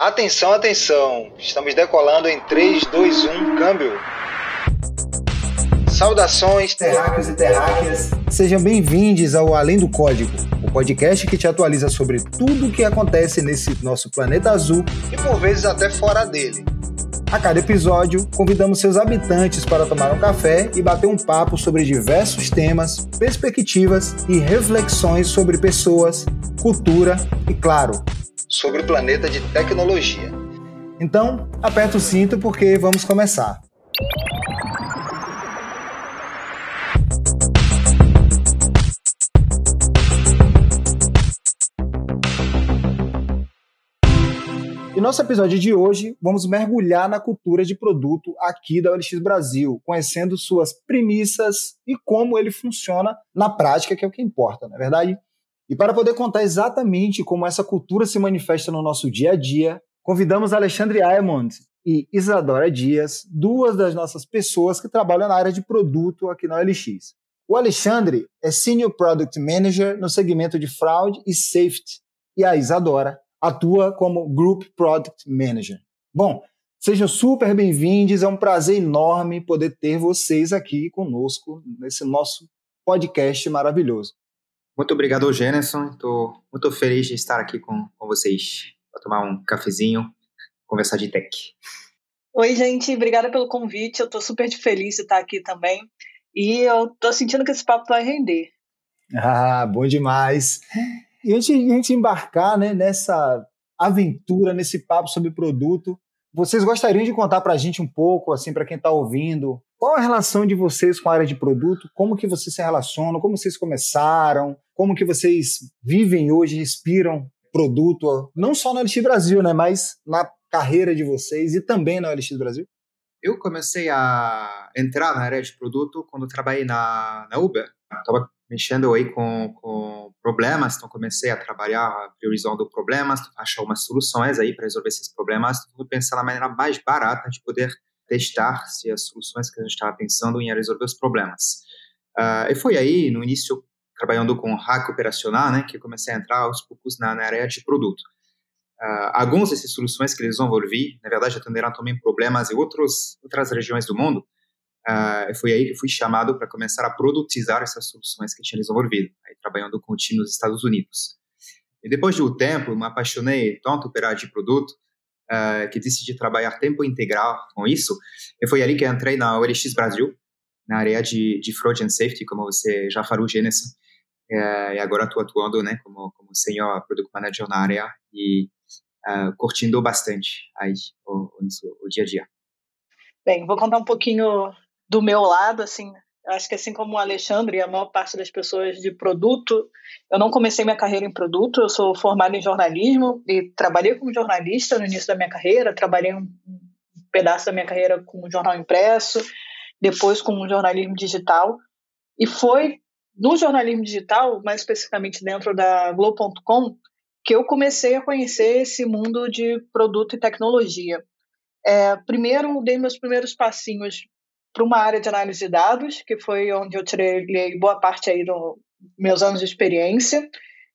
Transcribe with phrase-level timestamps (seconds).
[0.00, 1.26] Atenção, atenção!
[1.40, 3.98] Estamos decolando em 3, 2, 1, câmbio!
[5.90, 8.10] Saudações, terráqueos e terráqueas!
[8.30, 10.30] Sejam bem-vindos ao Além do Código,
[10.62, 15.16] o podcast que te atualiza sobre tudo o que acontece nesse nosso planeta azul e
[15.16, 16.64] por vezes até fora dele.
[17.32, 21.82] A cada episódio, convidamos seus habitantes para tomar um café e bater um papo sobre
[21.82, 26.24] diversos temas, perspectivas e reflexões sobre pessoas,
[26.62, 27.16] cultura
[27.48, 28.00] e, claro,
[28.48, 30.30] sobre o planeta de tecnologia.
[31.00, 33.60] Então, aperta o cinto porque vamos começar.
[44.98, 49.80] E nosso episódio de hoje, vamos mergulhar na cultura de produto aqui da OLX Brasil,
[49.84, 54.74] conhecendo suas premissas e como ele funciona na prática, que é o que importa, não
[54.74, 55.16] é verdade?
[55.68, 59.82] E para poder contar exatamente como essa cultura se manifesta no nosso dia a dia,
[60.02, 61.54] convidamos Alexandre Aymond
[61.84, 66.56] e Isadora Dias, duas das nossas pessoas que trabalham na área de produto aqui na
[66.56, 67.14] OLX.
[67.46, 72.00] O Alexandre é Senior Product Manager no segmento de Fraud e Safety,
[72.36, 75.78] e a Isadora atua como Group Product Manager.
[76.14, 76.42] Bom,
[76.78, 82.48] sejam super bem-vindos, é um prazer enorme poder ter vocês aqui conosco nesse nosso
[82.84, 84.17] podcast maravilhoso.
[84.78, 85.86] Muito obrigado, Jenison.
[85.86, 90.08] Estou muito feliz de estar aqui com, com vocês para tomar um cafezinho,
[90.68, 91.28] conversar de tech.
[92.32, 92.94] Oi, gente.
[92.94, 93.98] Obrigada pelo convite.
[93.98, 95.80] Eu estou super feliz de estar aqui também.
[96.32, 98.50] E eu estou sentindo que esse papo vai render.
[99.16, 100.60] Ah, bom demais.
[101.24, 103.44] E antes de a gente embarcar né, nessa
[103.76, 105.98] aventura, nesse papo sobre produto,
[106.32, 109.96] vocês gostariam de contar para a gente um pouco, assim, para quem está ouvindo, qual
[109.96, 111.88] a relação de vocês com a área de produto?
[111.94, 113.20] Como que vocês se relacionam?
[113.20, 114.56] Como vocês começaram?
[114.74, 120.28] Como que vocês vivem hoje, respiram produto, não só na LX Brasil, né, mas na
[120.50, 122.66] carreira de vocês e também na LX Brasil?
[123.22, 127.68] Eu comecei a entrar na área de produto quando trabalhei na, na Uber.
[127.92, 134.38] Estava mexendo aí com, com problemas, então comecei a trabalhar priorizando problemas, achar umas soluções
[134.38, 135.58] aí para resolver esses problemas,
[135.90, 137.70] pensar na maneira mais barata de poder
[138.08, 141.62] testar se as soluções que a gente estava pensando em resolver os problemas.
[142.18, 143.62] Uh, e foi aí, no início,
[143.96, 147.62] trabalhando com hack operacional, né, que comecei a entrar aos poucos na, na área de
[147.62, 148.00] produto.
[148.80, 153.50] Uh, algumas dessas soluções que eles desenvolvi, na verdade, atenderam também problemas em outros, outras
[153.50, 154.24] regiões do mundo.
[154.88, 159.10] Uh, foi aí que fui chamado para começar a produtizar essas soluções que tinha desenvolvido,
[159.26, 161.18] aí, trabalhando com o time nos Estados Unidos.
[161.82, 164.74] E depois de um tempo, me apaixonei tanto pela área de produto
[165.30, 167.96] uh, que decidi trabalhar tempo integral com isso.
[168.42, 170.14] E foi ali que entrei na OLX Brasil,
[170.68, 173.76] na área de, de fraud and safety, como você já falou, Gênesis.
[174.30, 178.44] Uh, e agora estou atuando né, como, como senior product manager na área e
[179.08, 180.74] uh, curtindo bastante aí
[181.06, 182.28] o, o, o dia a dia.
[183.24, 184.52] Bem, vou contar um pouquinho
[184.88, 185.92] do meu lado, assim,
[186.28, 189.70] acho que assim como o Alexandre e a maior parte das pessoas de produto,
[190.12, 194.12] eu não comecei minha carreira em produto, eu sou formada em jornalismo e trabalhei como
[194.12, 196.26] jornalista no início da minha carreira, trabalhei um
[197.10, 199.20] pedaço da minha carreira com jornal impresso,
[199.80, 201.56] depois com jornalismo digital,
[202.18, 202.80] e foi
[203.16, 206.76] no jornalismo digital, mais especificamente dentro da Globo.com,
[207.24, 211.02] que eu comecei a conhecer esse mundo de produto e tecnologia.
[211.66, 214.06] É, primeiro, dei meus primeiros passinhos
[214.58, 218.24] para uma área de análise de dados, que foi onde eu tirei boa parte aí
[218.24, 218.56] dos
[218.98, 220.28] meus anos de experiência.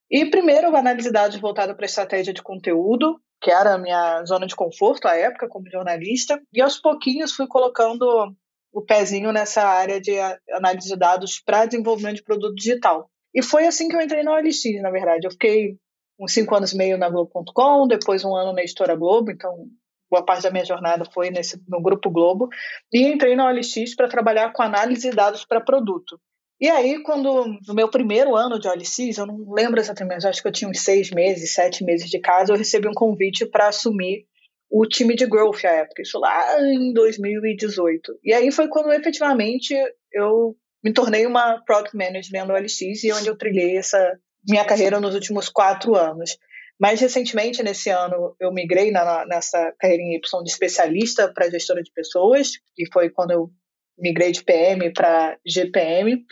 [0.09, 4.47] E primeiro, análise de dados voltada para estratégia de conteúdo, que era a minha zona
[4.47, 8.33] de conforto à época como jornalista, e aos pouquinhos fui colocando
[8.71, 10.17] o pezinho nessa área de
[10.51, 13.09] análise de dados para desenvolvimento de produto digital.
[13.35, 15.27] E foi assim que eu entrei na OLX, na verdade.
[15.27, 15.75] Eu fiquei
[16.17, 19.67] uns cinco anos e meio na Globo.com, depois um ano na Editora Globo, então
[20.13, 22.47] boa parte da minha jornada foi nesse, no Grupo Globo,
[22.93, 26.19] e entrei na OLX para trabalhar com análise de dados para produto.
[26.61, 30.47] E aí, quando no meu primeiro ano de OLX, eu não lembro exatamente, acho que
[30.47, 34.25] eu tinha uns seis meses, sete meses de casa, eu recebi um convite para assumir
[34.69, 38.19] o time de growth à época, isso lá em 2018.
[38.23, 39.75] E aí foi quando efetivamente
[40.11, 44.99] eu me tornei uma product manager do OLX e onde eu trilhei essa minha carreira
[44.99, 46.37] nos últimos quatro anos.
[46.79, 51.81] Mais recentemente, nesse ano, eu migrei na, nessa carreira em Y de especialista para gestora
[51.81, 53.49] de pessoas, e foi quando eu
[53.97, 56.25] migrei de PM para GPM,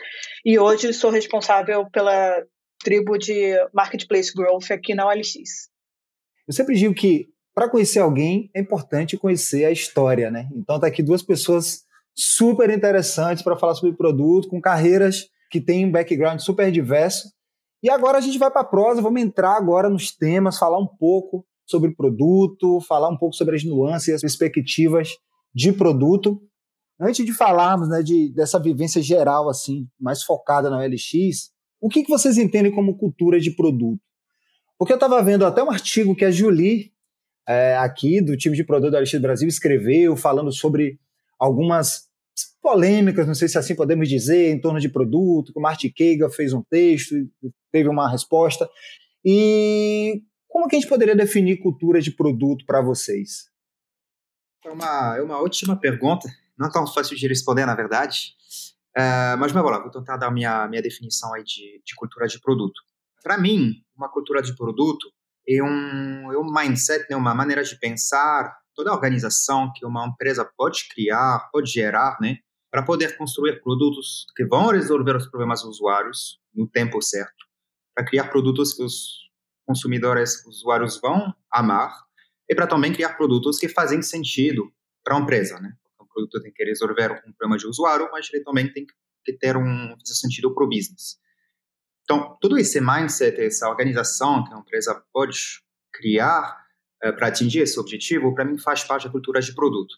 [0.44, 2.44] e hoje sou responsável pela
[2.84, 5.70] tribo de Marketplace Growth aqui na OLX.
[6.48, 10.48] Eu sempre digo que para conhecer alguém é importante conhecer a história, né?
[10.56, 11.84] Então tá aqui duas pessoas
[12.16, 17.30] super interessantes para falar sobre produto, com carreiras que têm um background super diverso
[17.84, 20.88] e agora a gente vai para a prosa, vamos entrar agora nos temas, falar um
[20.88, 25.18] pouco sobre produto, falar um pouco sobre as nuances e as perspectivas
[25.54, 26.42] de produto.
[27.00, 32.04] Antes de falarmos né, de, dessa vivência geral, assim, mais focada na LX, o que,
[32.04, 34.00] que vocês entendem como cultura de produto?
[34.78, 36.92] Porque eu estava vendo até um artigo que a Julie,
[37.48, 41.00] é, aqui do time de produto da LX Brasil, escreveu, falando sobre
[41.40, 42.11] algumas
[42.62, 46.30] polêmicas, não sei se assim podemos dizer, em torno de produto, que o Martin Keiga
[46.30, 47.16] fez um texto,
[47.72, 48.70] teve uma resposta.
[49.24, 53.50] E como que a gente poderia definir cultura de produto para vocês?
[54.66, 56.28] É uma, é uma ótima pergunta,
[56.58, 58.36] não tão fácil de responder, na verdade.
[58.98, 62.80] Uh, mas, mas, vou tentar dar minha, minha definição aí de, de cultura de produto.
[63.24, 65.08] Para mim, uma cultura de produto
[65.48, 70.08] é um, é um mindset, né, uma maneira de pensar, toda a organização que uma
[70.08, 72.40] empresa pode criar, pode gerar, né,
[72.72, 77.46] para poder construir produtos que vão resolver os problemas dos usuários no tempo certo,
[77.94, 79.30] para criar produtos que os
[79.68, 81.96] consumidores, os usuários vão amar,
[82.50, 84.74] e para também criar produtos que fazem sentido
[85.04, 85.74] para a empresa, né?
[86.00, 88.84] O produto tem que resolver um problema de usuário, mas ele também tem
[89.24, 91.20] que ter um sentido para o business.
[92.04, 95.62] Então, todo esse mindset, essa organização que a empresa pode
[95.94, 96.62] criar
[97.06, 99.96] uh, para atingir esse objetivo, para mim faz parte da cultura de produto.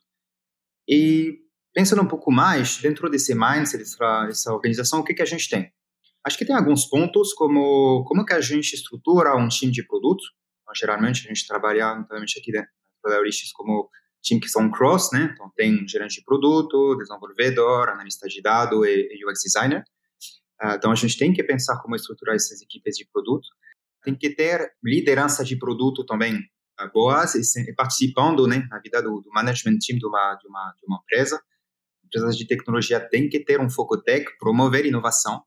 [0.87, 1.39] E
[1.73, 5.49] pensando um pouco mais, dentro desse mindset, dessa, dessa organização, o que, que a gente
[5.49, 5.71] tem?
[6.25, 10.23] Acho que tem alguns pontos, como como que a gente estrutura um time de produto.
[10.61, 12.69] Então, geralmente, a gente trabalha, notamment aqui dentro
[13.03, 13.89] da Eurix, como
[14.21, 15.31] time que são cross, né?
[15.33, 19.83] Então, tem gerente de produto, desenvolvedor, analista de dados e, e UX designer.
[20.63, 23.45] Uh, então, a gente tem que pensar como estruturar essas equipes de produto.
[24.01, 26.39] Tem que ter liderança de produto também
[26.93, 30.85] boas e, participando né, na vida do, do management team de uma, de, uma, de
[30.87, 31.41] uma empresa.
[32.05, 35.43] Empresas de tecnologia têm que ter um foco tech, promover inovação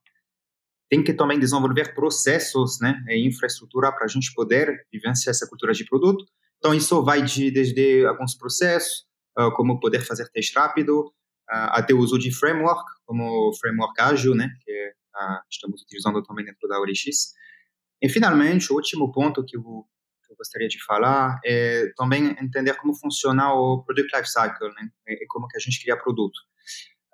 [0.88, 5.73] tem que também desenvolver processos né, e infraestrutura para a gente poder vivenciar essa cultura
[5.73, 6.25] de produto.
[6.58, 9.05] Então, isso vai de, desde alguns processos,
[9.38, 14.00] uh, como poder fazer teste rápido, uh, até o uso de framework, como o framework
[14.00, 14.73] ágil, né, que
[15.17, 17.34] uh, estamos utilizando também dentro da ORX.
[18.00, 19.84] E, finalmente, o último ponto que eu,
[20.37, 25.49] eu gostaria de falar é também entender como funciona o Product Lifecycle, né, e como
[25.49, 26.38] que a gente cria produto.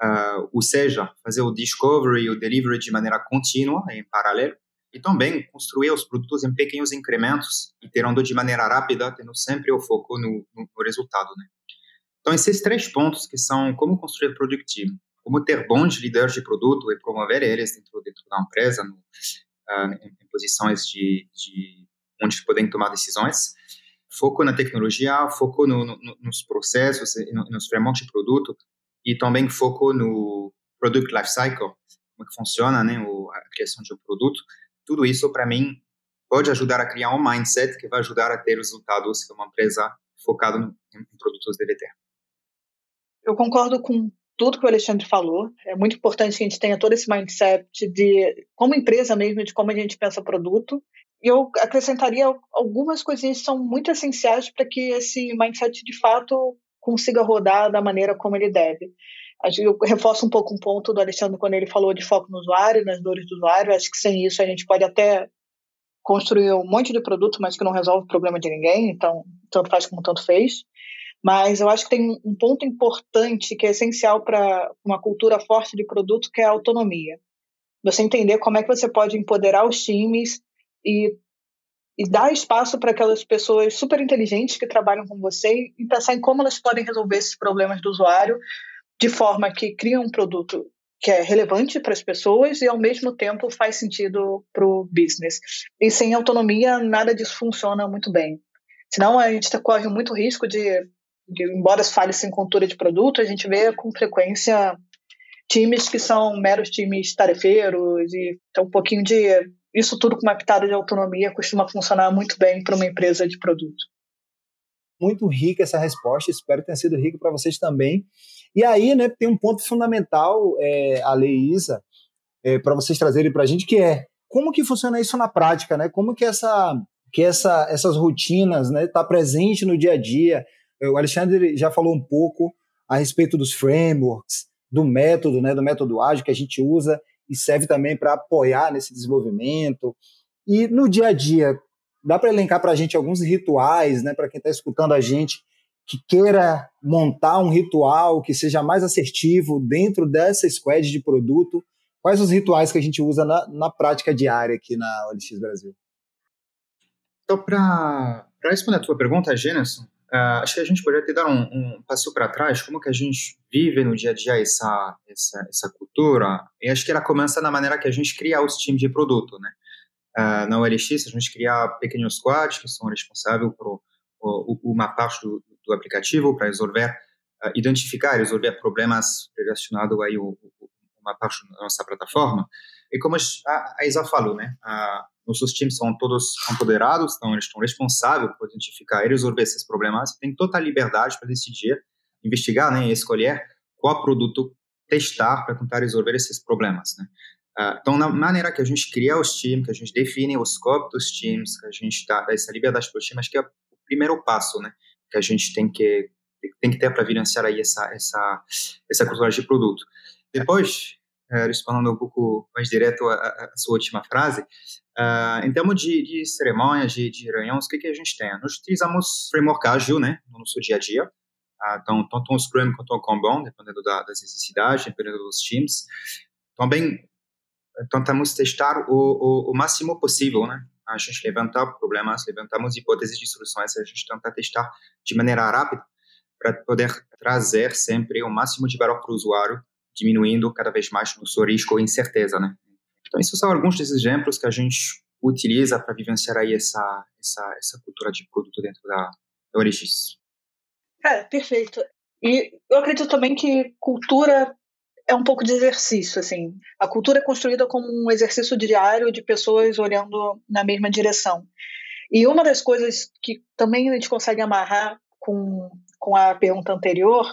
[0.02, 4.56] Uh, ou seja, fazer o discovery e o delivery de maneira contínua, em paralelo,
[4.92, 9.80] e também construir os produtos em pequenos incrementos, iterando de maneira rápida, tendo sempre o
[9.80, 11.30] foco no, no, no resultado.
[11.36, 11.46] Né?
[12.20, 16.42] Então, esses três pontos que são como construir product team, como ter bons líderes de
[16.42, 21.81] produto e promover eles dentro, dentro da empresa, no, uh, em, em, posições de, de
[22.22, 23.54] onde podem tomar decisões,
[24.10, 27.14] foco na tecnologia, foco no, no, nos processos
[27.50, 28.56] nos frameworks de produto,
[29.04, 31.72] e também foco no Product Lifecycle,
[32.16, 34.40] como que funciona né, a criação de um produto.
[34.84, 35.76] Tudo isso, para mim,
[36.28, 39.92] pode ajudar a criar um mindset que vai ajudar a ter resultados que uma empresa
[40.24, 41.90] focada em produtos deve ter.
[43.24, 45.50] Eu concordo com tudo que o Alexandre falou.
[45.66, 49.54] É muito importante que a gente tenha todo esse mindset de, como empresa mesmo, de
[49.54, 50.82] como a gente pensa produto.
[51.22, 57.22] Eu acrescentaria algumas coisinhas que são muito essenciais para que esse mindset, de fato, consiga
[57.22, 58.92] rodar da maneira como ele deve.
[59.58, 62.84] Eu reforço um pouco um ponto do Alexandre quando ele falou de foco no usuário,
[62.84, 63.74] nas dores do usuário.
[63.74, 65.28] Acho que sem isso a gente pode até
[66.02, 69.70] construir um monte de produto, mas que não resolve o problema de ninguém, então tanto
[69.70, 70.64] faz como tanto fez.
[71.22, 75.76] Mas eu acho que tem um ponto importante que é essencial para uma cultura forte
[75.76, 77.18] de produto, que é a autonomia.
[77.84, 80.40] Você entender como é que você pode empoderar os times
[80.84, 81.16] e
[81.98, 86.20] e dar espaço para aquelas pessoas super inteligentes que trabalham com você e pensar em
[86.20, 88.38] como elas podem resolver esses problemas do usuário
[89.00, 90.66] de forma que cria um produto
[91.00, 95.40] que é relevante para as pessoas e ao mesmo tempo faz sentido para o business.
[95.80, 98.40] E sem autonomia nada disso funciona muito bem.
[98.92, 100.60] Senão a gente corre muito risco de,
[101.28, 104.76] de embora fale sem cultura de produto, a gente vê com frequência
[105.50, 110.36] times que são meros times tarefeiros e tem um pouquinho de isso tudo com uma
[110.36, 113.84] pitada de autonomia costuma funcionar muito bem para uma empresa de produto.
[115.00, 118.04] Muito rica essa resposta, espero que tenha sido rica para vocês também.
[118.54, 121.82] E aí, né, tem um ponto fundamental, é, a lei Isa,
[122.44, 125.76] é, para vocês trazerem para a gente, que é como que funciona isso na prática,
[125.76, 125.88] né?
[125.88, 126.80] Como que essa
[127.12, 130.46] que essa, essas rotinas né, tá presente no dia a dia.
[130.82, 132.54] O Alexandre já falou um pouco
[132.88, 136.98] a respeito dos frameworks, do método, né, do método ágil que a gente usa
[137.32, 139.96] e serve também para apoiar nesse desenvolvimento.
[140.46, 141.58] E no dia a dia,
[142.04, 145.42] dá para elencar para a gente alguns rituais, né, para quem está escutando a gente,
[145.86, 151.64] que queira montar um ritual que seja mais assertivo dentro dessa squad de produto.
[152.02, 155.74] Quais os rituais que a gente usa na, na prática diária aqui na OLX Brasil?
[157.24, 161.26] Então, para responder a tua pergunta, Gênesis, Uh, acho que a gente poderia ter dar
[161.26, 164.94] um, um passo para trás, como que a gente vive no dia a dia essa,
[165.08, 168.58] essa, essa cultura, e acho que ela começa na maneira que a gente cria os
[168.58, 169.50] times de produto, né?
[170.18, 173.80] Uh, na OLX, a gente cria pequenos squads que são responsáveis por,
[174.62, 176.90] uma parte do, do aplicativo para resolver,
[177.42, 180.38] uh, identificar resolver problemas relacionados o,
[181.00, 182.46] uma parte da nossa plataforma.
[182.92, 184.54] E como a, a Isa falou, né?
[185.26, 190.16] Nossos times são todos empoderados, então eles estão responsáveis por identificar e resolver esses problemas,
[190.18, 191.80] tem total liberdade para decidir,
[192.24, 193.42] investigar né, e escolher
[193.76, 194.54] qual produto
[194.88, 196.94] testar para tentar resolver esses problemas.
[196.98, 197.06] Né?
[197.58, 200.44] Uh, então, na maneira que a gente cria os times, que a gente define o
[200.44, 203.40] scope dos times, que a gente dá essa liberdade para os times, acho que é
[203.40, 203.46] o
[203.86, 204.72] primeiro passo né,
[205.10, 206.10] que a gente tem que,
[206.60, 208.44] tem que ter para vivenciar aí essa, essa,
[208.90, 209.84] essa cultura de produto.
[210.32, 211.01] Depois, uh,
[211.32, 214.44] respondendo um pouco mais direto a, a sua última frase,
[214.98, 218.30] Uh, em termos de, de cerimônias, de, de reuniões, o que, que a gente tem?
[218.40, 221.04] Nós utilizamos framework ágil, né, no nosso dia a dia.
[221.04, 225.86] Uh, então, tanto o Scrum quanto o Kanban, dependendo da, das necessidades, dependendo dos times.
[226.56, 227.08] Também
[227.90, 230.62] tentamos testar o, o, o, máximo possível, né?
[230.86, 234.70] A gente levantar problemas, levantamos hipóteses de soluções, a gente tenta testar
[235.02, 235.82] de maneira rápida
[236.38, 239.62] para poder trazer sempre o máximo de valor para o usuário,
[239.94, 242.54] diminuindo cada vez mais o risco e incerteza, né?
[243.06, 247.54] Então, esses são alguns desses exemplos que a gente utiliza para vivenciar aí essa, essa,
[247.58, 249.10] essa cultura de produto dentro da,
[249.52, 249.60] da.
[251.04, 251.84] É, perfeito.
[252.22, 254.54] E eu acredito também que cultura
[255.08, 256.54] é um pouco de exercício, assim.
[256.78, 261.44] A cultura é construída como um exercício diário de pessoas olhando na mesma direção.
[262.10, 267.26] E uma das coisas que também a gente consegue amarrar com, com a pergunta anterior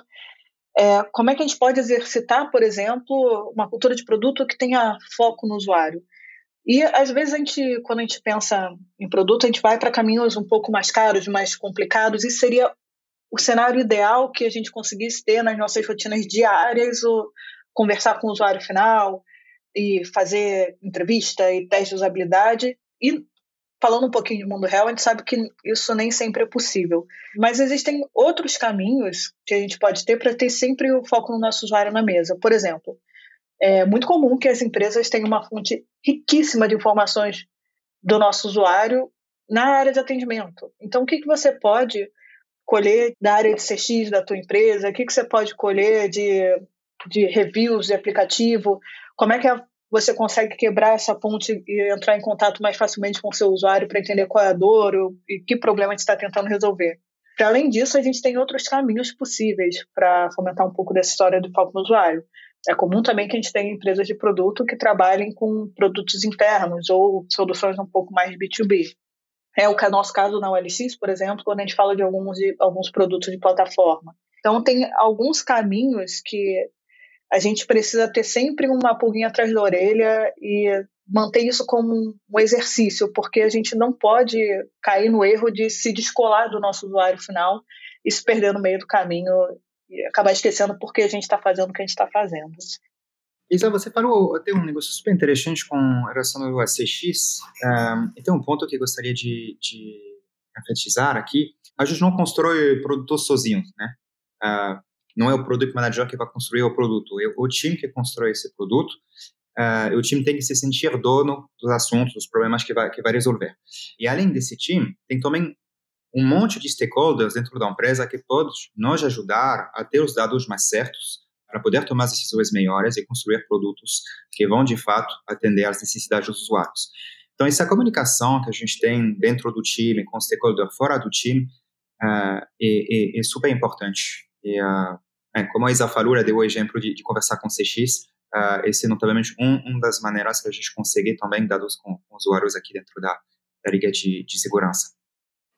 [0.78, 4.58] é, como é que a gente pode exercitar, por exemplo, uma cultura de produto que
[4.58, 6.02] tenha foco no usuário?
[6.66, 9.92] E às vezes a gente, quando a gente pensa em produto, a gente vai para
[9.92, 12.72] caminhos um pouco mais caros, mais complicados, e seria
[13.32, 17.32] o cenário ideal que a gente conseguisse ter nas nossas rotinas diárias, ou
[17.74, 19.24] conversar com o usuário final
[19.76, 22.78] e fazer entrevista e teste de usabilidade.
[23.02, 23.24] E
[23.82, 27.06] falando um pouquinho de mundo real, a gente sabe que isso nem sempre é possível.
[27.36, 31.40] Mas existem outros caminhos que a gente pode ter para ter sempre o foco no
[31.40, 32.38] nosso usuário na mesa.
[32.40, 32.98] Por exemplo,
[33.62, 37.46] é muito comum que as empresas tenham uma fonte riquíssima de informações
[38.02, 39.12] do nosso usuário
[39.50, 40.72] na área de atendimento.
[40.80, 42.10] Então, o que, que você pode
[42.66, 44.90] colher da área de CX da tua empresa?
[44.90, 46.42] O que, que você pode colher de,
[47.08, 48.80] de reviews de aplicativo?
[49.16, 53.22] Como é que a você consegue quebrar essa ponte e entrar em contato mais facilmente
[53.22, 54.94] com o seu usuário para entender qual é a dor
[55.28, 57.00] e que problema a gente está tentando resolver.
[57.38, 61.42] Para além disso, a gente tem outros caminhos possíveis para fomentar um pouco dessa história
[61.42, 62.24] do foco no usuário.
[62.68, 66.90] É comum também que a gente tenha empresas de produto que trabalhem com produtos internos
[66.90, 68.94] ou soluções um pouco mais B2B.
[69.58, 72.56] É o nosso caso na OLX, por exemplo, quando a gente fala de alguns, de,
[72.60, 74.14] alguns produtos de plataforma.
[74.40, 76.70] Então, tem alguns caminhos que
[77.32, 82.40] a gente precisa ter sempre uma pulguinha atrás da orelha e manter isso como um
[82.40, 84.38] exercício, porque a gente não pode
[84.82, 87.62] cair no erro de se descolar do nosso usuário final
[88.06, 89.34] e se perder no meio do caminho
[89.90, 92.52] e acabar esquecendo por que a gente está fazendo o que a gente está fazendo.
[93.52, 98.32] Isa, você falou, tem um negócio super interessante com relação ao ACX, um, e tem
[98.32, 100.00] um ponto que eu gostaria de, de
[100.56, 101.56] enfatizar aqui.
[101.78, 103.96] A gente não constrói produtos sozinhos, né?
[104.44, 104.89] Uh,
[105.20, 108.32] não é o product manager que vai construir o produto, é o time que constrói
[108.32, 108.94] esse produto.
[109.60, 113.02] Uh, o time tem que se sentir dono dos assuntos, dos problemas que vai, que
[113.02, 113.54] vai resolver.
[114.00, 115.54] E além desse time, tem também
[116.16, 120.48] um monte de stakeholders dentro da empresa que podem nos ajudar a ter os dados
[120.48, 125.14] mais certos para poder tomar as decisões melhores e construir produtos que vão, de fato,
[125.28, 126.90] atender às necessidades dos usuários.
[127.34, 131.10] Então, essa comunicação que a gente tem dentro do time, com o stakeholder fora do
[131.10, 131.42] time,
[132.02, 134.30] uh, é, é, é, super importante.
[134.44, 134.98] E, uh,
[135.36, 138.66] é, como a Isa falou, ela deu o exemplo de, de conversar com CX, uh,
[138.66, 142.16] esse é notavelmente um, um das maneiras que a gente consegue também dados com, com
[142.16, 143.18] usuários aqui dentro da,
[143.64, 144.90] da liga de, de segurança.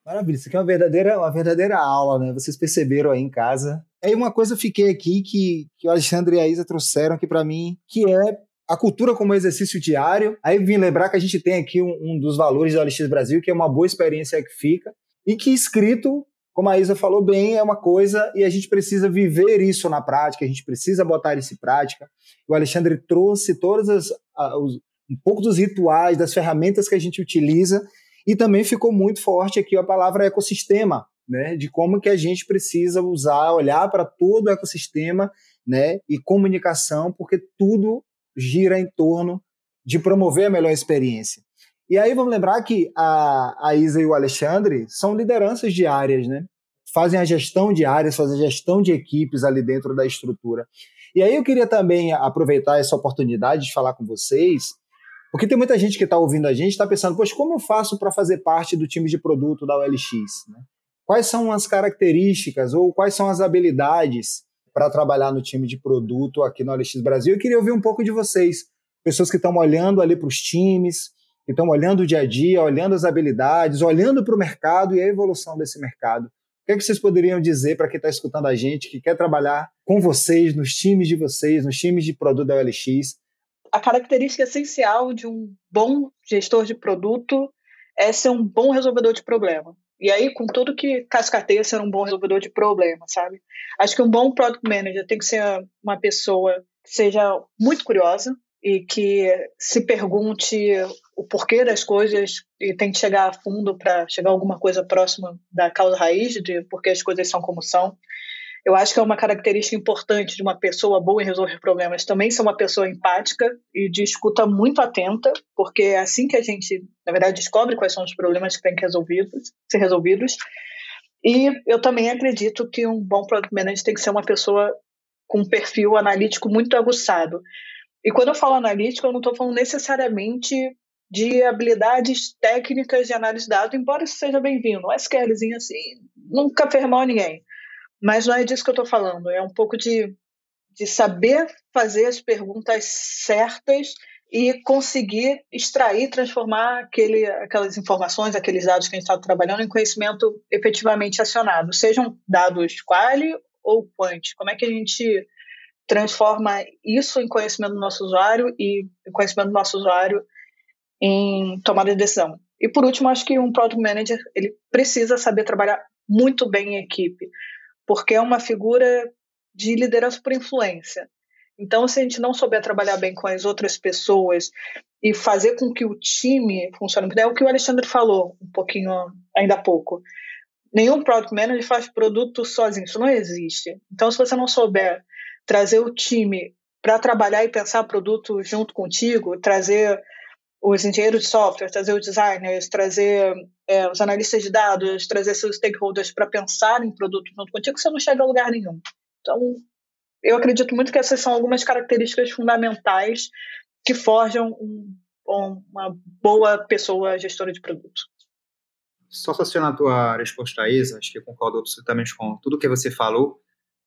[0.04, 2.32] Maravilha, isso aqui é uma verdadeira, uma verdadeira aula, né?
[2.32, 3.84] Vocês perceberam aí em casa.
[4.02, 7.26] Aí uma coisa eu fiquei aqui que, que o Alexandre e a Isa trouxeram aqui
[7.26, 8.38] para mim, que é
[8.68, 10.36] a cultura como exercício diário.
[10.42, 13.40] Aí vim lembrar que a gente tem aqui um, um dos valores do LX Brasil,
[13.40, 14.92] que é uma boa experiência que fica,
[15.24, 19.08] e que escrito como a Isa falou bem, é uma coisa e a gente precisa
[19.08, 22.10] viver isso na prática, a gente precisa botar isso em prática.
[22.46, 24.10] O Alexandre trouxe todas as,
[24.58, 24.76] os,
[25.10, 27.82] um pouco dos rituais, das ferramentas que a gente utiliza
[28.26, 32.44] e também ficou muito forte aqui a palavra ecossistema, né, de como que a gente
[32.44, 35.30] precisa usar, olhar para todo o ecossistema,
[35.66, 38.04] né, e comunicação, porque tudo
[38.36, 39.42] gira em torno
[39.84, 41.42] de promover a melhor experiência.
[41.92, 46.26] E aí vamos lembrar que a, a Isa e o Alexandre são lideranças de áreas,
[46.26, 46.46] né?
[46.90, 50.66] Fazem a gestão de áreas, fazem a gestão de equipes ali dentro da estrutura.
[51.14, 54.68] E aí eu queria também aproveitar essa oportunidade de falar com vocês,
[55.30, 57.98] porque tem muita gente que está ouvindo a gente está pensando, poxa, como eu faço
[57.98, 60.12] para fazer parte do time de produto da OLX?
[60.48, 60.60] Né?
[61.04, 66.42] Quais são as características ou quais são as habilidades para trabalhar no time de produto
[66.42, 67.34] aqui no OLX Brasil?
[67.34, 68.64] Eu queria ouvir um pouco de vocês,
[69.04, 71.12] pessoas que estão olhando ali para os times,
[71.44, 75.00] que estão olhando o dia a dia, olhando as habilidades, olhando para o mercado e
[75.00, 76.26] a evolução desse mercado.
[76.26, 79.16] O que, é que vocês poderiam dizer para quem está escutando a gente, que quer
[79.16, 83.18] trabalhar com vocês, nos times de vocês, nos times de produto da OLX?
[83.72, 87.52] A característica essencial de um bom gestor de produto
[87.98, 89.76] é ser um bom resolvedor de problema.
[90.00, 93.40] E aí, com tudo que cascateia ser um bom resolvedor de problema, sabe?
[93.78, 95.42] Acho que um bom product manager tem que ser
[95.82, 99.28] uma pessoa que seja muito curiosa, e que
[99.58, 100.72] se pergunte
[101.16, 105.38] o porquê das coisas e tente chegar a fundo para chegar a alguma coisa próxima
[105.50, 107.96] da causa raiz de por que as coisas são como são.
[108.64, 112.30] Eu acho que é uma característica importante de uma pessoa boa em resolver problemas também
[112.30, 116.84] ser uma pessoa empática e de escuta muito atenta, porque é assim que a gente,
[117.04, 120.36] na verdade, descobre quais são os problemas que têm que resolvidos, ser resolvidos.
[121.24, 124.72] E eu também acredito que um bom product manager tem que ser uma pessoa
[125.26, 127.42] com um perfil analítico muito aguçado.
[128.04, 130.76] E quando eu falo analítica, eu não estou falando necessariamente
[131.10, 134.88] de habilidades técnicas de análise de dados, embora isso seja bem-vindo.
[134.88, 137.44] Um SQLzinho assim, nunca fez mal a ninguém.
[138.02, 139.28] Mas não é disso que eu estou falando.
[139.30, 140.14] É um pouco de,
[140.74, 143.94] de saber fazer as perguntas certas
[144.32, 149.68] e conseguir extrair, transformar aquele, aquelas informações, aqueles dados que a gente está trabalhando em
[149.68, 154.34] conhecimento efetivamente acionado, sejam dados quali ou quant.
[154.34, 155.28] Como é que a gente
[155.86, 160.24] transforma isso em conhecimento do nosso usuário e conhecimento do nosso usuário
[161.00, 162.38] em tomada de decisão.
[162.60, 166.84] E por último, acho que um product manager ele precisa saber trabalhar muito bem em
[166.84, 167.28] equipe,
[167.86, 169.10] porque é uma figura
[169.54, 171.08] de liderança por influência.
[171.58, 174.50] Então, se a gente não souber trabalhar bem com as outras pessoas
[175.02, 178.92] e fazer com que o time funcione, é o que o Alexandre falou um pouquinho
[179.36, 180.02] ainda há pouco.
[180.72, 183.78] Nenhum product manager faz produto sozinho, isso não existe.
[183.92, 185.04] Então, se você não souber
[185.46, 190.02] trazer o time para trabalhar e pensar produto junto contigo, trazer
[190.60, 193.34] os engenheiros de software, trazer os designers, trazer
[193.66, 197.90] é, os analistas de dados, trazer seus stakeholders para pensar em produto junto contigo, você
[197.90, 198.80] não chega a lugar nenhum.
[199.20, 199.56] Então,
[200.22, 203.28] eu acredito muito que essas são algumas características fundamentais
[203.84, 208.02] que forjam um, uma boa pessoa gestora de produto.
[209.08, 212.90] Só associando a tua resposta, Isa, acho que eu concordo absolutamente com tudo que você
[212.90, 213.41] falou.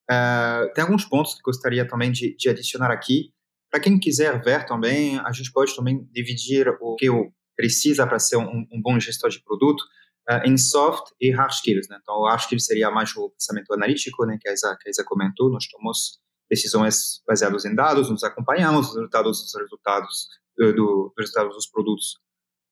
[0.10, 3.34] Uh, tem alguns pontos que gostaria também de, de adicionar aqui.
[3.72, 8.20] Para quem quiser ver também, a gente pode também dividir o que eu precisa para
[8.20, 9.82] ser um, um, bom gestor de produto
[10.30, 11.88] uh, em soft e hard skills.
[11.90, 11.98] Né?
[12.02, 14.92] Então, o hard skills seria mais o pensamento analítico, né, que a Isa, que a
[14.92, 15.50] Isa comentou.
[15.50, 21.26] Nós tomamos decisões baseadas em dados, nos acompanhamos os resultados dos resultados do, do, dos
[21.26, 22.20] resultados dos produtos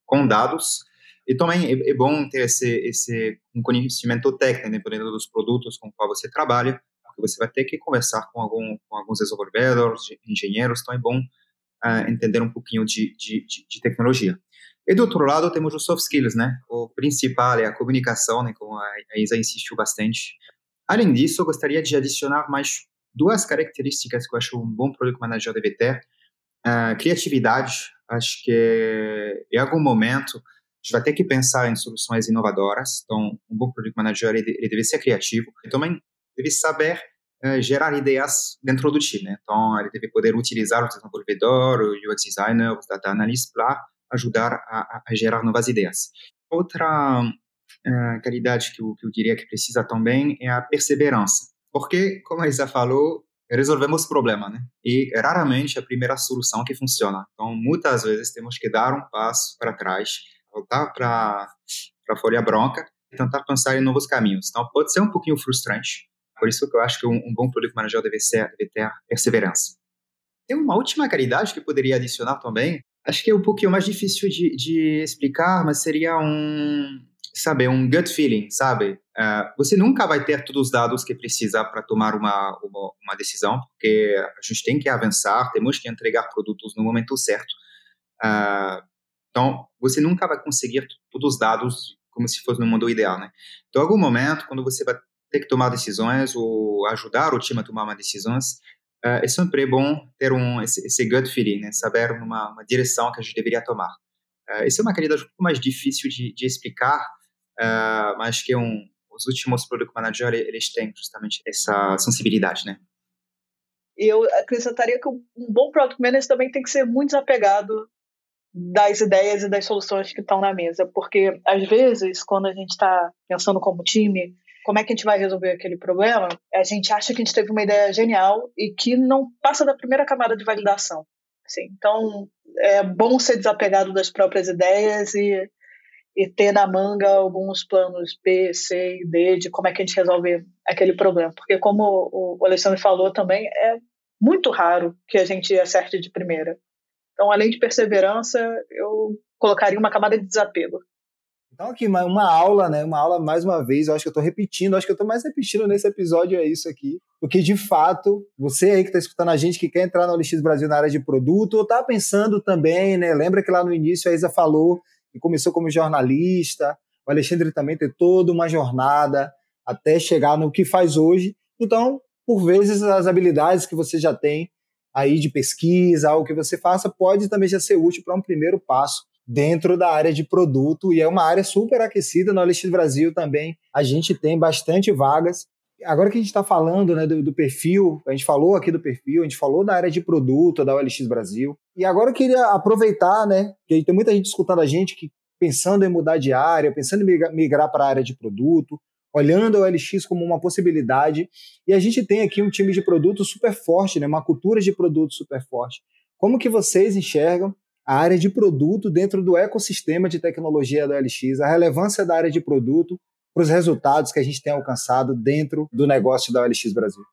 [0.06, 0.84] com dados.
[1.28, 5.92] E também é, é bom ter esse, esse um conhecimento técnico, dependendo dos produtos com
[5.92, 6.80] qual você trabalha,
[7.16, 11.20] porque você vai ter que conversar com, algum, com alguns desenvolvedores, engenheiros, então é bom
[11.84, 14.40] uh, entender um pouquinho de, de, de, de, tecnologia.
[14.88, 16.58] E do outro lado, temos os soft skills, né?
[16.70, 18.54] O principal é a comunicação, né?
[18.58, 20.36] Como a Isa insistiu bastante.
[20.88, 25.20] Além disso, eu gostaria de adicionar mais duas características que eu acho um bom product
[25.22, 26.02] manager deve ter.
[26.66, 30.40] Uh, criatividade, acho que em algum momento a
[30.84, 33.04] gente vai ter que pensar em soluções inovadoras.
[33.04, 36.02] Então, um bom product manager ele, ele deve ser criativo e também
[36.36, 37.02] deve saber
[37.60, 39.36] gerar ideias dentro do time.
[39.42, 44.54] Então, ele deve poder utilizar o desenvolvedor, o UX designer, os data analysts para ajudar
[44.54, 46.12] a, a, gerar novas ideias.
[46.50, 51.48] Outra uh, qualidade que eu, que eu diria que precisa também é a perseverança.
[51.72, 54.60] Porque, como a Isa falou, resolvemos o problema, né?
[54.86, 57.26] E raramente a primeira solução que funciona.
[57.34, 60.10] Então, muitas vezes temos que dar um passo para trás,
[60.52, 61.48] voltar para
[62.10, 64.50] a folha branca e tentar pensar em novos caminhos.
[64.50, 66.08] Então, pode ser um pouquinho frustrante,
[66.44, 68.92] por isso que eu acho que um, um bom product manager deve, ser, deve ter
[69.08, 69.78] perseverança.
[70.46, 72.84] Tem uma última qualidade que eu poderia adicionar também.
[73.08, 77.00] Acho que é um pouquinho mais difícil de, de explicar, mas seria um,
[77.34, 79.00] sabe, um gut feeling, sabe?
[79.18, 83.16] Uh, você nunca vai ter todos os dados que precisa para tomar uma, uma, uma,
[83.16, 87.54] decisão, porque a gente tem que avançar, temos que entregar produtos no momento certo.
[88.22, 88.84] Uh,
[89.30, 93.32] então, você nunca vai conseguir todos os dados como se fosse no mundo ideal, né?
[93.70, 95.00] Então, em algum momento, quando você vai
[95.34, 98.60] ter que tomar decisões ou ajudar o time a tomar uma decisões,
[99.04, 101.72] uh, é sempre bom ter um esse, esse gut feeling, né?
[101.72, 103.90] saber uma, uma direção que a gente deveria tomar.
[104.48, 107.00] Uh, é uma qualidade um pouco mais difícil de, de explicar,
[107.60, 112.78] uh, mas que um, os últimos product managers eles têm justamente essa sensibilidade, né?
[113.98, 117.88] Eu acrescentaria que um bom product manager também tem que ser muito desapegado
[118.54, 122.72] das ideias e das soluções que estão na mesa, porque às vezes quando a gente
[122.72, 126.30] está pensando como time, como é que a gente vai resolver aquele problema?
[126.54, 129.76] A gente acha que a gente teve uma ideia genial e que não passa da
[129.76, 131.06] primeira camada de validação.
[131.46, 132.28] Assim, então
[132.60, 135.50] é bom ser desapegado das próprias ideias e
[136.16, 139.86] e ter na manga alguns planos B, C e D de como é que a
[139.86, 141.34] gente resolve aquele problema.
[141.36, 143.78] Porque, como o Alexandre falou também, é
[144.22, 146.58] muito raro que a gente acerte de primeira.
[147.14, 148.40] Então, além de perseverança,
[148.72, 150.80] eu colocaria uma camada de desapego.
[151.54, 152.84] Então, aqui, uma aula, né?
[152.84, 155.06] Uma aula, mais uma vez, eu acho que eu estou repetindo, acho que eu estou
[155.06, 157.00] mais repetindo nesse episódio, é isso aqui.
[157.22, 160.42] Porque, de fato, você aí que está escutando a gente, que quer entrar no OLX
[160.42, 163.14] Brasil na área de produto, ou está pensando também, né?
[163.14, 164.82] Lembra que lá no início a Isa falou
[165.14, 166.76] e começou como jornalista.
[167.08, 169.32] O Alexandre também tem toda uma jornada
[169.64, 171.36] até chegar no que faz hoje.
[171.60, 174.50] Então, por vezes, as habilidades que você já tem
[174.92, 178.60] aí de pesquisa, algo que você faça, pode também já ser útil para um primeiro
[178.60, 183.14] passo dentro da área de produto e é uma área super aquecida no OLX Brasil
[183.14, 183.58] também.
[183.74, 185.48] A gente tem bastante vagas.
[185.86, 188.80] Agora que a gente está falando né, do, do, perfil, a gente falou aqui do
[188.80, 191.58] perfil, a gente falou da área de produto da OLX Brasil.
[191.76, 193.54] E agora eu queria aproveitar, né?
[193.68, 197.20] Que tem muita gente escutando a gente que pensando em mudar de área, pensando em
[197.34, 198.80] migrar para a área de produto,
[199.14, 201.30] olhando a OLX como uma possibilidade.
[201.68, 204.08] E a gente tem aqui um time de produto super forte, né?
[204.08, 205.82] uma cultura de produto super forte.
[206.18, 207.54] Como que vocês enxergam
[207.86, 212.32] a área de produto dentro do ecossistema de tecnologia da OLX, a relevância da área
[212.32, 213.00] de produto
[213.34, 217.04] para os resultados que a gente tem alcançado dentro do negócio da OLX Brasil?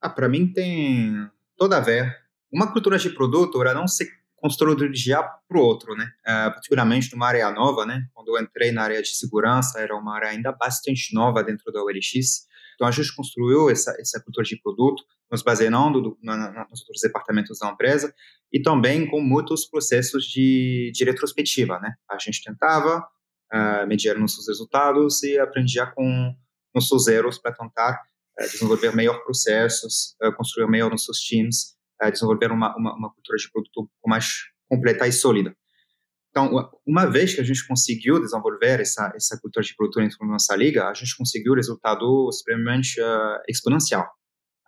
[0.00, 2.14] Ah, para mim tem toda a ver.
[2.52, 6.12] Uma cultura de produto ela não se construiu de um dia para o outro, né?
[6.20, 8.06] Uh, particularmente numa área nova, né?
[8.12, 11.82] Quando eu entrei na área de segurança, era uma área ainda bastante nova dentro da
[11.82, 12.46] OLX.
[12.74, 17.70] Então a gente construiu essa, essa cultura de produto, nos baseando nos outros departamentos da
[17.70, 18.14] empresa
[18.52, 21.94] e também com muitos processos de, de retrospectiva, né?
[22.10, 23.06] A gente tentava
[23.52, 26.34] uh, medir nossos resultados e aprendia com
[26.74, 28.00] nossos erros para tentar
[28.40, 31.74] uh, desenvolver melhor processos, uh, construir melhor nossos times,
[32.10, 34.26] desenvolver uma, uma, uma, cultura de produto mais
[34.68, 35.56] completa e sólida.
[36.36, 36.50] Então,
[36.84, 40.56] uma vez que a gente conseguiu desenvolver essa, essa cultura de produto dentro da nossa
[40.56, 43.00] liga, a gente conseguiu um resultado extremamente
[43.48, 44.04] exponencial.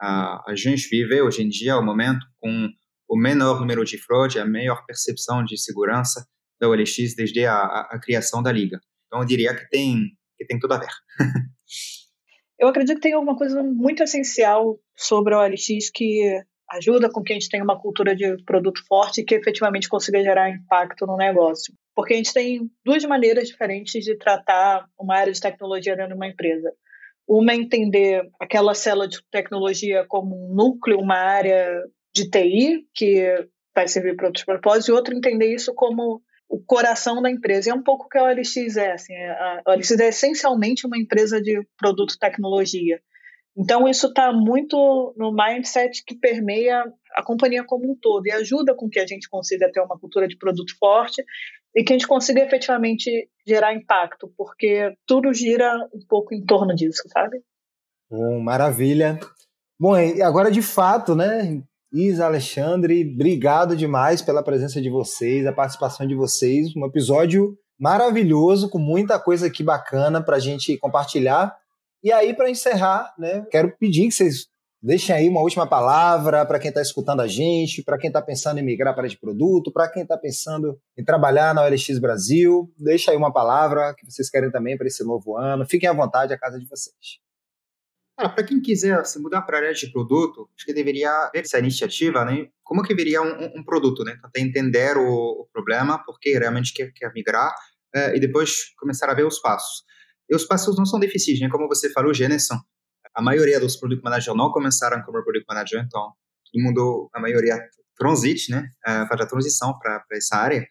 [0.00, 2.68] a gente vive hoje em dia o momento com
[3.08, 6.24] o menor número de fraude, a melhor percepção de segurança,
[6.60, 8.78] da OLX desde a, a, a criação da liga.
[9.08, 10.04] Então, eu diria que tem,
[10.38, 10.92] que tem tudo a ver.
[12.60, 17.32] eu acredito que tem alguma coisa muito essencial sobre a OLX que ajuda com que
[17.32, 21.74] a gente tenha uma cultura de produto forte que efetivamente consiga gerar impacto no negócio.
[21.94, 26.16] Porque a gente tem duas maneiras diferentes de tratar uma área de tecnologia dentro de
[26.16, 26.72] uma empresa.
[27.28, 31.82] Uma é entender aquela célula de tecnologia como um núcleo, uma área
[32.14, 37.20] de TI, que vai servir para outros propósitos, e outra entender isso como o coração
[37.20, 37.68] da empresa.
[37.68, 38.92] E é um pouco o que a OLX é.
[38.92, 43.00] Assim, a OLX é essencialmente uma empresa de produto tecnologia.
[43.56, 48.74] Então, isso está muito no mindset que permeia a companhia como um todo e ajuda
[48.74, 51.24] com que a gente consiga ter uma cultura de produto forte
[51.74, 53.10] e que a gente consiga efetivamente
[53.46, 57.40] gerar impacto, porque tudo gira um pouco em torno disso, sabe?
[58.10, 59.18] Bom, maravilha.
[59.80, 61.62] Bom, agora de fato, né?
[61.92, 66.74] Isa, Alexandre, obrigado demais pela presença de vocês, a participação de vocês.
[66.76, 71.56] Um episódio maravilhoso, com muita coisa aqui bacana para a gente compartilhar.
[72.06, 74.46] E aí, para encerrar, né, quero pedir que vocês
[74.80, 78.60] deixem aí uma última palavra para quem está escutando a gente, para quem está pensando
[78.60, 82.72] em migrar para de produto, para quem está pensando em trabalhar na OLX Brasil.
[82.78, 85.66] Deixa aí uma palavra que vocês querem também para esse novo ano.
[85.66, 87.18] Fiquem à vontade, a casa de vocês.
[88.16, 91.40] Ah, para quem quiser se mudar para a área de produto, acho que deveria ver
[91.40, 92.46] essa iniciativa, né?
[92.62, 94.16] Como que viria um, um produto, né?
[94.32, 97.52] Tentar entender o, o, problema, porque realmente quer, quer migrar,
[97.92, 99.84] é, e depois começar a ver os passos.
[100.28, 101.48] E os passos não são difíceis, né?
[101.48, 102.58] Como você falou, Geneson,
[103.14, 106.12] a maioria dos product managers não começaram como product manager, então
[106.52, 107.58] todo mundo, a maioria
[107.96, 108.68] transite, né?
[108.86, 110.66] É, faz a transição para essa área.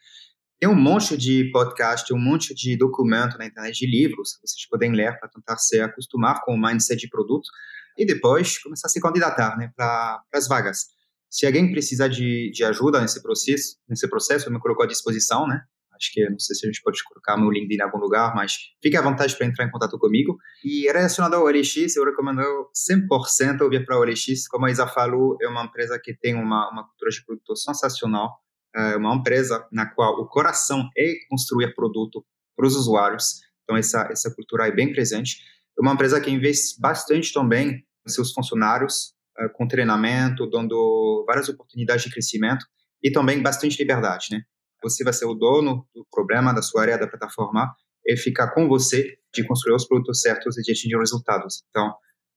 [0.60, 4.68] Tem um monte de podcast, um monte de documento na internet, de livros que vocês
[4.70, 7.50] podem ler para tentar se acostumar com o mindset de produto
[7.98, 10.86] e depois começar a se candidatar né, para as vagas.
[11.30, 15.46] Se alguém precisar de, de ajuda nesse processo, nesse processo, eu me coloco à disposição,
[15.48, 15.62] né?
[15.96, 18.54] Acho que não sei se a gente pode colocar meu LinkedIn em algum lugar, mas
[18.82, 20.38] fique à vontade para entrar em contato comigo.
[20.64, 24.48] E relacionado ao OLX, eu recomendo 100% vir para o OLX.
[24.50, 28.46] Como a Isa falou, é uma empresa que tem uma, uma cultura de produto sensacional
[28.76, 33.40] é uma empresa na qual o coração é construir produto para os usuários.
[33.64, 35.38] Então, essa, essa cultura é bem presente.
[35.78, 41.48] É uma empresa que investe bastante também nos seus funcionários, é, com treinamento, dando várias
[41.48, 42.66] oportunidades de crescimento
[43.02, 44.42] e também bastante liberdade, né?
[44.86, 48.68] Você vai ser o dono do problema da sua área da plataforma e ficar com
[48.68, 51.64] você de construir os produtos certos e de atingir os resultados.
[51.70, 51.92] Então,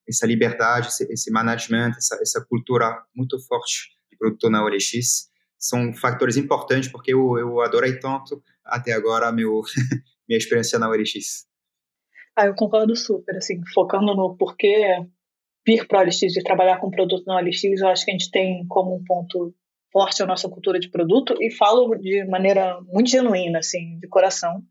[0.09, 5.93] essa liberdade, esse, esse management, essa, essa cultura muito forte de produto na OLX são
[5.93, 9.61] fatores importantes porque eu, eu adorei tanto até agora meu,
[10.27, 11.47] minha experiência na OLX.
[12.35, 15.07] Ah, eu concordo super, assim, focando no porquê
[15.67, 18.31] vir para a OLX e trabalhar com produto na OLX, eu acho que a gente
[18.31, 19.55] tem como um ponto
[19.92, 24.62] forte a nossa cultura de produto e falo de maneira muito genuína, assim, de coração.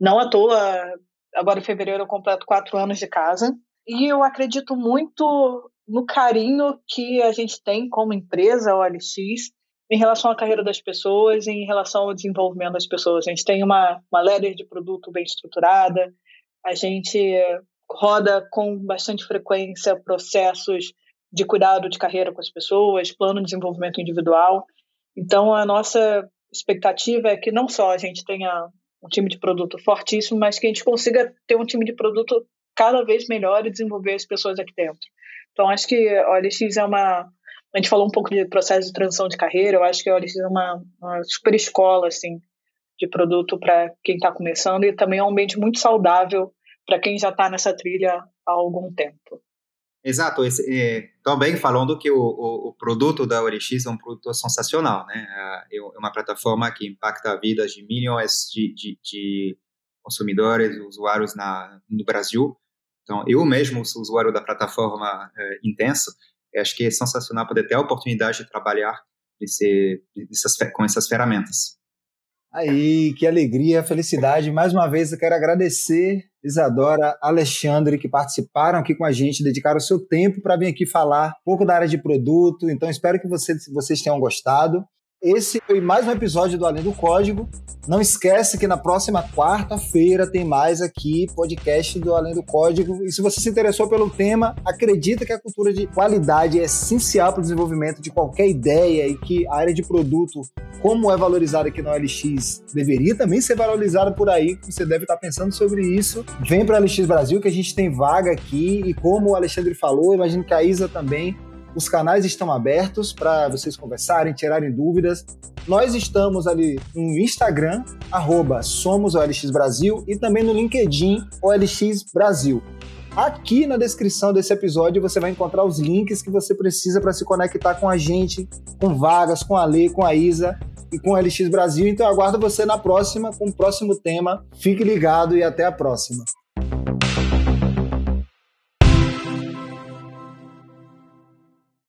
[0.00, 0.94] Não à toa,
[1.34, 3.54] agora em fevereiro eu completo quatro anos de casa
[3.86, 9.50] e eu acredito muito no carinho que a gente tem como empresa, OLX,
[9.90, 13.26] em relação à carreira das pessoas em relação ao desenvolvimento das pessoas.
[13.26, 16.12] A gente tem uma, uma ladder de produto bem estruturada,
[16.64, 17.18] a gente
[17.90, 20.92] roda com bastante frequência processos
[21.32, 24.64] de cuidado de carreira com as pessoas, plano de desenvolvimento individual.
[25.16, 28.68] Então, a nossa expectativa é que não só a gente tenha
[29.02, 32.46] um time de produto fortíssimo, mas que a gente consiga ter um time de produto
[32.74, 35.00] cada vez melhor e desenvolver as pessoas aqui dentro.
[35.52, 37.28] Então, acho que a OLX é uma.
[37.74, 40.14] A gente falou um pouco de processo de transição de carreira, eu acho que a
[40.14, 42.38] OLX é uma, uma super escola assim,
[42.98, 46.52] de produto para quem está começando e também é um ambiente muito saudável
[46.86, 48.14] para quem já está nessa trilha
[48.46, 49.42] há algum tempo.
[50.04, 50.44] Exato.
[50.44, 55.06] Esse, é, também falando que o, o, o, produto da OLX é um produto sensacional,
[55.06, 55.26] né?
[55.70, 59.58] É, é uma plataforma que impacta a vida de milhões de, de, de
[60.02, 62.56] consumidores, usuários na, no Brasil.
[63.02, 66.12] Então, eu mesmo sou usuário da plataforma é, Intenso.
[66.56, 69.02] Acho que é sensacional poder ter a oportunidade de trabalhar
[70.74, 71.77] com essas ferramentas.
[72.52, 74.50] Aí, que alegria, felicidade.
[74.50, 79.76] Mais uma vez eu quero agradecer Isadora, Alexandre, que participaram aqui com a gente, dedicaram
[79.76, 82.70] o seu tempo para vir aqui falar um pouco da área de produto.
[82.70, 84.82] Então, espero que vocês, vocês tenham gostado.
[85.20, 87.48] Esse foi mais um episódio do Além do Código.
[87.88, 93.02] Não esquece que na próxima quarta-feira tem mais aqui podcast do Além do Código.
[93.04, 97.32] E se você se interessou pelo tema, acredita que a cultura de qualidade é essencial
[97.32, 100.42] para o desenvolvimento de qualquer ideia e que a área de produto,
[100.80, 104.56] como é valorizada aqui no OLX, deveria também ser valorizada por aí.
[104.62, 106.24] Você deve estar pensando sobre isso.
[106.48, 109.74] Vem para o LX Brasil que a gente tem vaga aqui e como o Alexandre
[109.74, 111.36] falou, imagino que a Isa também
[111.78, 115.24] os canais estão abertos para vocês conversarem, tirarem dúvidas.
[115.66, 118.60] Nós estamos ali no Instagram, arroba
[120.08, 122.60] e também no LinkedIn OLX Brasil.
[123.14, 127.24] Aqui na descrição desse episódio você vai encontrar os links que você precisa para se
[127.24, 128.48] conectar com a gente,
[128.80, 130.58] com vagas, com a Lei, com a Isa
[130.92, 131.86] e com o LX Brasil.
[131.86, 134.44] Então aguardo você na próxima, com o próximo tema.
[134.56, 136.24] Fique ligado e até a próxima.